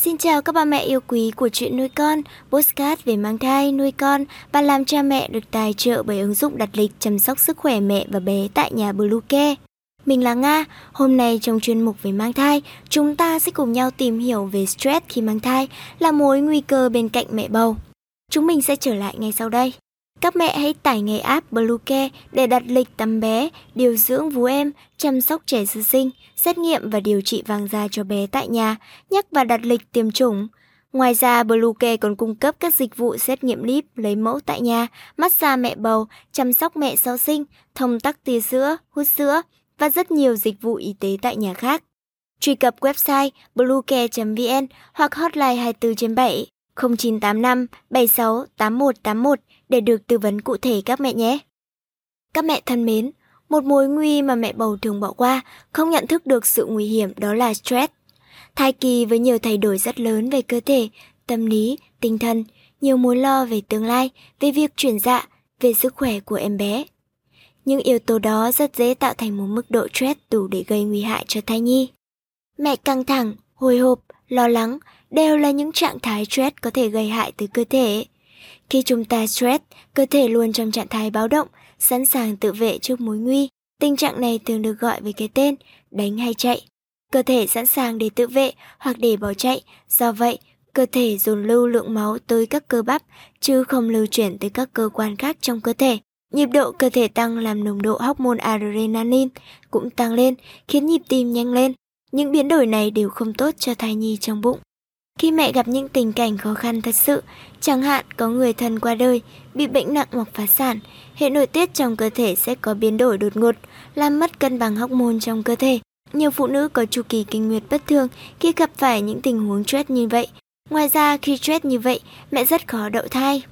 Xin 0.00 0.18
chào 0.18 0.42
các 0.42 0.54
bà 0.54 0.64
mẹ 0.64 0.82
yêu 0.82 1.00
quý 1.06 1.30
của 1.36 1.48
chuyện 1.48 1.76
nuôi 1.76 1.88
con, 1.88 2.22
postcard 2.50 3.04
về 3.04 3.16
mang 3.16 3.38
thai, 3.38 3.72
nuôi 3.72 3.92
con 3.92 4.24
và 4.52 4.62
làm 4.62 4.84
cha 4.84 5.02
mẹ 5.02 5.28
được 5.28 5.50
tài 5.50 5.72
trợ 5.72 6.02
bởi 6.02 6.20
ứng 6.20 6.34
dụng 6.34 6.58
đặt 6.58 6.68
lịch 6.72 6.90
chăm 6.98 7.18
sóc 7.18 7.38
sức 7.38 7.56
khỏe 7.56 7.80
mẹ 7.80 8.06
và 8.08 8.20
bé 8.20 8.48
tại 8.54 8.72
nhà 8.72 8.92
Bluecare. 8.92 9.54
Mình 10.06 10.24
là 10.24 10.34
Nga, 10.34 10.64
hôm 10.92 11.16
nay 11.16 11.38
trong 11.42 11.60
chuyên 11.60 11.82
mục 11.82 11.96
về 12.02 12.12
mang 12.12 12.32
thai, 12.32 12.62
chúng 12.88 13.16
ta 13.16 13.38
sẽ 13.38 13.52
cùng 13.52 13.72
nhau 13.72 13.90
tìm 13.90 14.18
hiểu 14.18 14.44
về 14.44 14.66
stress 14.66 15.06
khi 15.08 15.20
mang 15.22 15.40
thai 15.40 15.68
là 15.98 16.12
mối 16.12 16.40
nguy 16.40 16.60
cơ 16.60 16.88
bên 16.88 17.08
cạnh 17.08 17.26
mẹ 17.30 17.48
bầu. 17.48 17.76
Chúng 18.30 18.46
mình 18.46 18.62
sẽ 18.62 18.76
trở 18.76 18.94
lại 18.94 19.14
ngay 19.18 19.32
sau 19.32 19.48
đây. 19.48 19.72
Các 20.20 20.36
mẹ 20.36 20.58
hãy 20.58 20.74
tải 20.74 21.00
ngay 21.00 21.20
app 21.20 21.52
Bluecare 21.52 22.08
để 22.32 22.46
đặt 22.46 22.62
lịch 22.66 22.96
tắm 22.96 23.20
bé, 23.20 23.48
điều 23.74 23.96
dưỡng 23.96 24.30
vú 24.30 24.44
em, 24.44 24.72
chăm 24.96 25.20
sóc 25.20 25.42
trẻ 25.46 25.64
sơ 25.64 25.82
sinh, 25.82 26.10
xét 26.36 26.58
nghiệm 26.58 26.90
và 26.90 27.00
điều 27.00 27.20
trị 27.20 27.42
vàng 27.46 27.68
da 27.68 27.88
cho 27.90 28.04
bé 28.04 28.26
tại 28.26 28.48
nhà, 28.48 28.76
nhắc 29.10 29.26
và 29.30 29.44
đặt 29.44 29.60
lịch 29.62 29.92
tiêm 29.92 30.10
chủng. 30.10 30.48
Ngoài 30.92 31.14
ra, 31.14 31.42
Bluecare 31.42 31.96
còn 31.96 32.16
cung 32.16 32.34
cấp 32.34 32.56
các 32.60 32.74
dịch 32.74 32.96
vụ 32.96 33.16
xét 33.16 33.44
nghiệm 33.44 33.62
líp, 33.62 33.84
lấy 33.94 34.16
mẫu 34.16 34.40
tại 34.46 34.60
nhà, 34.60 34.86
massage 35.16 35.56
mẹ 35.56 35.74
bầu, 35.74 36.06
chăm 36.32 36.52
sóc 36.52 36.76
mẹ 36.76 36.96
sau 36.96 37.16
sinh, 37.16 37.44
thông 37.74 38.00
tắc 38.00 38.24
tia 38.24 38.40
sữa, 38.40 38.76
hút 38.90 39.08
sữa 39.08 39.42
và 39.78 39.88
rất 39.88 40.10
nhiều 40.10 40.36
dịch 40.36 40.62
vụ 40.62 40.74
y 40.74 40.94
tế 41.00 41.16
tại 41.22 41.36
nhà 41.36 41.54
khác. 41.54 41.82
Truy 42.40 42.54
cập 42.54 42.80
website 42.80 43.30
bluecare.vn 43.54 44.66
hoặc 44.94 45.14
hotline 45.14 45.54
24 45.54 45.94
trên 45.94 46.14
7 46.14 46.46
0985 46.98 47.66
76 47.90 48.46
8181 48.56 49.38
để 49.68 49.80
được 49.80 50.06
tư 50.06 50.18
vấn 50.18 50.40
cụ 50.40 50.56
thể 50.56 50.82
các 50.84 51.00
mẹ 51.00 51.14
nhé. 51.14 51.38
Các 52.34 52.44
mẹ 52.44 52.60
thân 52.66 52.86
mến, 52.86 53.10
một 53.48 53.64
mối 53.64 53.88
nguy 53.88 54.22
mà 54.22 54.34
mẹ 54.34 54.52
bầu 54.52 54.76
thường 54.76 55.00
bỏ 55.00 55.12
qua, 55.12 55.40
không 55.72 55.90
nhận 55.90 56.06
thức 56.06 56.26
được 56.26 56.46
sự 56.46 56.66
nguy 56.66 56.86
hiểm 56.86 57.12
đó 57.16 57.34
là 57.34 57.54
stress. 57.54 57.92
Thai 58.56 58.72
kỳ 58.72 59.04
với 59.04 59.18
nhiều 59.18 59.38
thay 59.38 59.58
đổi 59.58 59.78
rất 59.78 60.00
lớn 60.00 60.30
về 60.30 60.42
cơ 60.42 60.60
thể, 60.66 60.88
tâm 61.26 61.46
lý, 61.46 61.78
tinh 62.00 62.18
thần, 62.18 62.44
nhiều 62.80 62.96
mối 62.96 63.16
lo 63.16 63.44
về 63.44 63.60
tương 63.68 63.84
lai, 63.84 64.10
về 64.40 64.50
việc 64.50 64.76
chuyển 64.76 64.98
dạ, 64.98 65.28
về 65.60 65.72
sức 65.72 65.94
khỏe 65.96 66.20
của 66.20 66.36
em 66.36 66.56
bé. 66.56 66.84
Những 67.64 67.80
yếu 67.80 67.98
tố 67.98 68.18
đó 68.18 68.52
rất 68.52 68.76
dễ 68.76 68.94
tạo 68.94 69.14
thành 69.14 69.36
một 69.36 69.46
mức 69.46 69.70
độ 69.70 69.86
stress 69.94 70.20
đủ 70.30 70.48
để 70.48 70.64
gây 70.66 70.84
nguy 70.84 71.02
hại 71.02 71.24
cho 71.28 71.40
thai 71.46 71.60
nhi. 71.60 71.90
Mẹ 72.58 72.76
căng 72.76 73.04
thẳng, 73.04 73.34
hồi 73.54 73.78
hộp, 73.78 74.00
lo 74.28 74.48
lắng 74.48 74.78
đều 75.10 75.36
là 75.38 75.50
những 75.50 75.72
trạng 75.72 75.98
thái 76.00 76.24
stress 76.24 76.56
có 76.60 76.70
thể 76.70 76.88
gây 76.88 77.08
hại 77.08 77.32
tới 77.32 77.48
cơ 77.48 77.64
thể. 77.70 78.04
Khi 78.70 78.82
chúng 78.82 79.04
ta 79.04 79.26
stress, 79.26 79.64
cơ 79.94 80.06
thể 80.10 80.28
luôn 80.28 80.52
trong 80.52 80.70
trạng 80.70 80.88
thái 80.88 81.10
báo 81.10 81.28
động, 81.28 81.48
sẵn 81.78 82.06
sàng 82.06 82.36
tự 82.36 82.52
vệ 82.52 82.78
trước 82.78 83.00
mối 83.00 83.18
nguy. 83.18 83.48
Tình 83.80 83.96
trạng 83.96 84.20
này 84.20 84.38
thường 84.44 84.62
được 84.62 84.80
gọi 84.80 85.00
với 85.00 85.12
cái 85.12 85.28
tên 85.34 85.54
đánh 85.90 86.18
hay 86.18 86.34
chạy. 86.34 86.62
Cơ 87.12 87.22
thể 87.22 87.46
sẵn 87.46 87.66
sàng 87.66 87.98
để 87.98 88.10
tự 88.14 88.26
vệ 88.26 88.52
hoặc 88.78 88.98
để 88.98 89.16
bỏ 89.16 89.34
chạy, 89.34 89.62
do 89.88 90.12
vậy, 90.12 90.38
cơ 90.72 90.86
thể 90.92 91.18
dồn 91.18 91.46
lưu 91.46 91.66
lượng 91.66 91.94
máu 91.94 92.18
tới 92.26 92.46
các 92.46 92.68
cơ 92.68 92.82
bắp, 92.82 93.02
chứ 93.40 93.64
không 93.64 93.88
lưu 93.88 94.06
chuyển 94.06 94.38
tới 94.38 94.50
các 94.50 94.72
cơ 94.72 94.88
quan 94.92 95.16
khác 95.16 95.36
trong 95.40 95.60
cơ 95.60 95.72
thể. 95.72 95.98
Nhịp 96.32 96.46
độ 96.46 96.72
cơ 96.72 96.90
thể 96.90 97.08
tăng 97.08 97.38
làm 97.38 97.64
nồng 97.64 97.82
độ 97.82 97.98
hormone 98.00 98.38
adrenaline 98.38 99.28
cũng 99.70 99.90
tăng 99.90 100.12
lên, 100.12 100.34
khiến 100.68 100.86
nhịp 100.86 101.02
tim 101.08 101.32
nhanh 101.32 101.52
lên. 101.52 101.72
Những 102.12 102.32
biến 102.32 102.48
đổi 102.48 102.66
này 102.66 102.90
đều 102.90 103.08
không 103.08 103.34
tốt 103.34 103.50
cho 103.58 103.74
thai 103.74 103.94
nhi 103.94 104.16
trong 104.20 104.40
bụng. 104.40 104.58
Khi 105.18 105.30
mẹ 105.30 105.52
gặp 105.52 105.68
những 105.68 105.88
tình 105.88 106.12
cảnh 106.12 106.38
khó 106.38 106.54
khăn 106.54 106.82
thật 106.82 106.94
sự, 106.94 107.22
chẳng 107.60 107.82
hạn 107.82 108.04
có 108.16 108.28
người 108.28 108.52
thân 108.52 108.78
qua 108.78 108.94
đời, 108.94 109.22
bị 109.54 109.66
bệnh 109.66 109.94
nặng 109.94 110.08
hoặc 110.10 110.28
phá 110.34 110.46
sản, 110.46 110.80
hệ 111.14 111.30
nội 111.30 111.46
tiết 111.46 111.74
trong 111.74 111.96
cơ 111.96 112.10
thể 112.14 112.34
sẽ 112.34 112.54
có 112.54 112.74
biến 112.74 112.96
đổi 112.96 113.18
đột 113.18 113.36
ngột, 113.36 113.54
làm 113.94 114.18
mất 114.18 114.40
cân 114.40 114.58
bằng 114.58 114.76
hormone 114.76 115.18
trong 115.20 115.42
cơ 115.42 115.56
thể. 115.56 115.78
Nhiều 116.12 116.30
phụ 116.30 116.46
nữ 116.46 116.68
có 116.68 116.86
chu 116.86 117.02
kỳ 117.08 117.24
kinh 117.24 117.48
nguyệt 117.48 117.62
bất 117.70 117.86
thường 117.86 118.08
khi 118.40 118.52
gặp 118.56 118.70
phải 118.76 119.02
những 119.02 119.22
tình 119.22 119.38
huống 119.38 119.64
stress 119.64 119.90
như 119.90 120.08
vậy. 120.08 120.26
Ngoài 120.70 120.88
ra, 120.88 121.16
khi 121.16 121.36
stress 121.36 121.64
như 121.64 121.78
vậy, 121.78 122.00
mẹ 122.30 122.44
rất 122.44 122.68
khó 122.68 122.88
đậu 122.88 123.08
thai. 123.10 123.42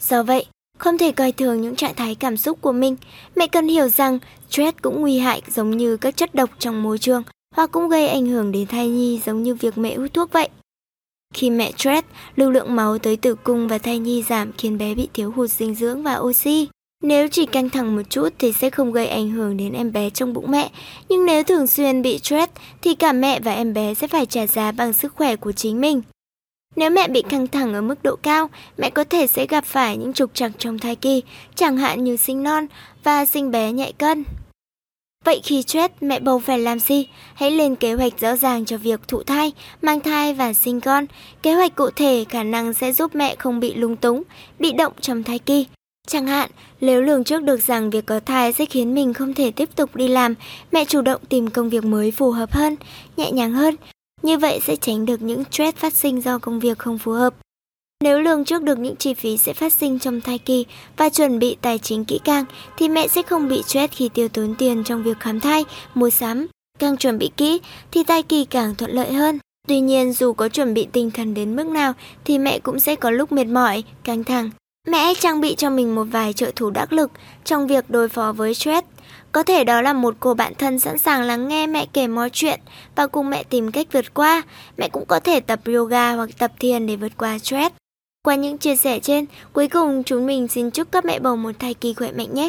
Do 0.00 0.22
vậy, 0.22 0.46
không 0.78 0.98
thể 0.98 1.12
coi 1.12 1.32
thường 1.32 1.60
những 1.60 1.76
trạng 1.76 1.94
thái 1.94 2.14
cảm 2.14 2.36
xúc 2.36 2.58
của 2.60 2.72
mình. 2.72 2.96
Mẹ 3.36 3.46
cần 3.46 3.68
hiểu 3.68 3.88
rằng 3.88 4.18
stress 4.50 4.78
cũng 4.82 5.00
nguy 5.00 5.18
hại 5.18 5.42
giống 5.48 5.76
như 5.76 5.96
các 5.96 6.16
chất 6.16 6.34
độc 6.34 6.50
trong 6.58 6.82
môi 6.82 6.98
trường, 6.98 7.22
hoặc 7.60 7.72
cũng 7.72 7.88
gây 7.88 8.08
ảnh 8.08 8.26
hưởng 8.26 8.52
đến 8.52 8.66
thai 8.66 8.88
nhi 8.88 9.20
giống 9.26 9.42
như 9.42 9.54
việc 9.54 9.78
mẹ 9.78 9.96
hút 9.96 10.14
thuốc 10.14 10.32
vậy. 10.32 10.48
Khi 11.34 11.50
mẹ 11.50 11.72
stress, 11.76 12.06
lưu 12.36 12.50
lượng 12.50 12.76
máu 12.76 12.98
tới 12.98 13.16
tử 13.16 13.34
cung 13.34 13.68
và 13.68 13.78
thai 13.78 13.98
nhi 13.98 14.22
giảm 14.22 14.52
khiến 14.52 14.78
bé 14.78 14.94
bị 14.94 15.08
thiếu 15.14 15.32
hụt 15.36 15.50
dinh 15.50 15.74
dưỡng 15.74 16.02
và 16.02 16.16
oxy. 16.16 16.68
Nếu 17.02 17.28
chỉ 17.28 17.46
căng 17.46 17.70
thẳng 17.70 17.96
một 17.96 18.02
chút 18.10 18.28
thì 18.38 18.52
sẽ 18.52 18.70
không 18.70 18.92
gây 18.92 19.06
ảnh 19.06 19.30
hưởng 19.30 19.56
đến 19.56 19.72
em 19.72 19.92
bé 19.92 20.10
trong 20.10 20.32
bụng 20.32 20.50
mẹ, 20.50 20.70
nhưng 21.08 21.26
nếu 21.26 21.42
thường 21.42 21.66
xuyên 21.66 22.02
bị 22.02 22.18
stress 22.18 22.52
thì 22.82 22.94
cả 22.94 23.12
mẹ 23.12 23.40
và 23.40 23.52
em 23.52 23.74
bé 23.74 23.94
sẽ 23.94 24.06
phải 24.06 24.26
trả 24.26 24.46
giá 24.46 24.72
bằng 24.72 24.92
sức 24.92 25.14
khỏe 25.16 25.36
của 25.36 25.52
chính 25.52 25.80
mình. 25.80 26.02
Nếu 26.76 26.90
mẹ 26.90 27.08
bị 27.08 27.22
căng 27.22 27.46
thẳng 27.46 27.74
ở 27.74 27.80
mức 27.80 28.02
độ 28.02 28.16
cao, 28.16 28.50
mẹ 28.78 28.90
có 28.90 29.04
thể 29.04 29.26
sẽ 29.26 29.46
gặp 29.46 29.64
phải 29.64 29.96
những 29.96 30.12
trục 30.12 30.34
trặc 30.34 30.52
trong 30.58 30.78
thai 30.78 30.96
kỳ, 30.96 31.22
chẳng 31.54 31.76
hạn 31.76 32.04
như 32.04 32.16
sinh 32.16 32.42
non 32.42 32.66
và 33.04 33.26
sinh 33.26 33.50
bé 33.50 33.72
nhạy 33.72 33.92
cân. 33.92 34.24
Vậy 35.24 35.40
khi 35.44 35.62
stress, 35.62 35.94
mẹ 36.00 36.20
bầu 36.20 36.38
phải 36.38 36.58
làm 36.58 36.78
gì? 36.78 37.06
Hãy 37.34 37.50
lên 37.50 37.76
kế 37.76 37.94
hoạch 37.94 38.20
rõ 38.20 38.36
ràng 38.36 38.64
cho 38.64 38.78
việc 38.78 39.08
thụ 39.08 39.22
thai, 39.22 39.52
mang 39.82 40.00
thai 40.00 40.34
và 40.34 40.52
sinh 40.52 40.80
con. 40.80 41.06
Kế 41.42 41.54
hoạch 41.54 41.74
cụ 41.74 41.90
thể 41.96 42.24
khả 42.28 42.42
năng 42.42 42.74
sẽ 42.74 42.92
giúp 42.92 43.14
mẹ 43.14 43.36
không 43.38 43.60
bị 43.60 43.74
lung 43.74 43.96
túng, 43.96 44.22
bị 44.58 44.72
động 44.72 44.92
trong 45.00 45.22
thai 45.22 45.38
kỳ. 45.38 45.66
Chẳng 46.06 46.26
hạn, 46.26 46.50
nếu 46.80 47.02
lường 47.02 47.24
trước 47.24 47.42
được 47.42 47.62
rằng 47.62 47.90
việc 47.90 48.06
có 48.06 48.20
thai 48.20 48.52
sẽ 48.52 48.64
khiến 48.64 48.94
mình 48.94 49.14
không 49.14 49.34
thể 49.34 49.50
tiếp 49.50 49.68
tục 49.76 49.96
đi 49.96 50.08
làm, 50.08 50.34
mẹ 50.72 50.84
chủ 50.84 51.02
động 51.02 51.20
tìm 51.28 51.50
công 51.50 51.68
việc 51.68 51.84
mới 51.84 52.10
phù 52.10 52.30
hợp 52.30 52.52
hơn, 52.52 52.76
nhẹ 53.16 53.30
nhàng 53.32 53.52
hơn. 53.52 53.76
Như 54.22 54.38
vậy 54.38 54.60
sẽ 54.66 54.76
tránh 54.76 55.06
được 55.06 55.22
những 55.22 55.44
stress 55.50 55.78
phát 55.78 55.92
sinh 55.94 56.20
do 56.20 56.38
công 56.38 56.60
việc 56.60 56.78
không 56.78 56.98
phù 56.98 57.12
hợp. 57.12 57.34
Nếu 58.04 58.20
lường 58.20 58.44
trước 58.44 58.62
được 58.62 58.78
những 58.78 58.96
chi 58.96 59.14
phí 59.14 59.38
sẽ 59.38 59.52
phát 59.52 59.72
sinh 59.72 59.98
trong 59.98 60.20
thai 60.20 60.38
kỳ 60.38 60.66
và 60.96 61.08
chuẩn 61.08 61.38
bị 61.38 61.56
tài 61.62 61.78
chính 61.78 62.04
kỹ 62.04 62.20
càng 62.24 62.44
thì 62.76 62.88
mẹ 62.88 63.08
sẽ 63.08 63.22
không 63.22 63.48
bị 63.48 63.62
stress 63.62 63.92
khi 63.92 64.08
tiêu 64.08 64.28
tốn 64.28 64.54
tiền 64.58 64.84
trong 64.84 65.02
việc 65.02 65.20
khám 65.20 65.40
thai, 65.40 65.64
mua 65.94 66.10
sắm. 66.10 66.46
Càng 66.78 66.96
chuẩn 66.96 67.18
bị 67.18 67.30
kỹ 67.36 67.60
thì 67.90 68.04
thai 68.04 68.22
kỳ 68.22 68.44
càng 68.44 68.74
thuận 68.74 68.90
lợi 68.90 69.12
hơn. 69.12 69.38
Tuy 69.68 69.80
nhiên 69.80 70.12
dù 70.12 70.32
có 70.32 70.48
chuẩn 70.48 70.74
bị 70.74 70.88
tinh 70.92 71.10
thần 71.10 71.34
đến 71.34 71.56
mức 71.56 71.66
nào 71.66 71.92
thì 72.24 72.38
mẹ 72.38 72.58
cũng 72.58 72.80
sẽ 72.80 72.96
có 72.96 73.10
lúc 73.10 73.32
mệt 73.32 73.46
mỏi, 73.46 73.84
căng 74.04 74.24
thẳng. 74.24 74.50
Mẹ 74.88 74.98
hãy 74.98 75.14
trang 75.14 75.40
bị 75.40 75.54
cho 75.54 75.70
mình 75.70 75.94
một 75.94 76.04
vài 76.10 76.32
trợ 76.32 76.50
thủ 76.56 76.70
đắc 76.70 76.92
lực 76.92 77.10
trong 77.44 77.66
việc 77.66 77.90
đối 77.90 78.08
phó 78.08 78.32
với 78.32 78.54
stress. 78.54 78.86
Có 79.32 79.42
thể 79.42 79.64
đó 79.64 79.82
là 79.82 79.92
một 79.92 80.14
cô 80.20 80.34
bạn 80.34 80.52
thân 80.58 80.78
sẵn 80.78 80.98
sàng 80.98 81.22
lắng 81.22 81.48
nghe 81.48 81.66
mẹ 81.66 81.86
kể 81.92 82.06
mọi 82.06 82.30
chuyện 82.32 82.60
và 82.96 83.06
cùng 83.06 83.30
mẹ 83.30 83.42
tìm 83.42 83.70
cách 83.70 83.86
vượt 83.92 84.14
qua. 84.14 84.42
Mẹ 84.76 84.88
cũng 84.88 85.04
có 85.06 85.20
thể 85.20 85.40
tập 85.40 85.60
yoga 85.66 86.12
hoặc 86.12 86.30
tập 86.38 86.52
thiền 86.60 86.86
để 86.86 86.96
vượt 86.96 87.12
qua 87.16 87.38
stress. 87.38 87.74
Qua 88.22 88.34
những 88.34 88.58
chia 88.58 88.76
sẻ 88.76 88.98
trên, 88.98 89.24
cuối 89.52 89.68
cùng 89.68 90.02
chúng 90.02 90.26
mình 90.26 90.48
xin 90.48 90.70
chúc 90.70 90.92
các 90.92 91.04
mẹ 91.04 91.18
bầu 91.18 91.36
một 91.36 91.52
thai 91.58 91.74
kỳ 91.74 91.94
khỏe 91.94 92.12
mạnh 92.12 92.34
nhé. 92.34 92.48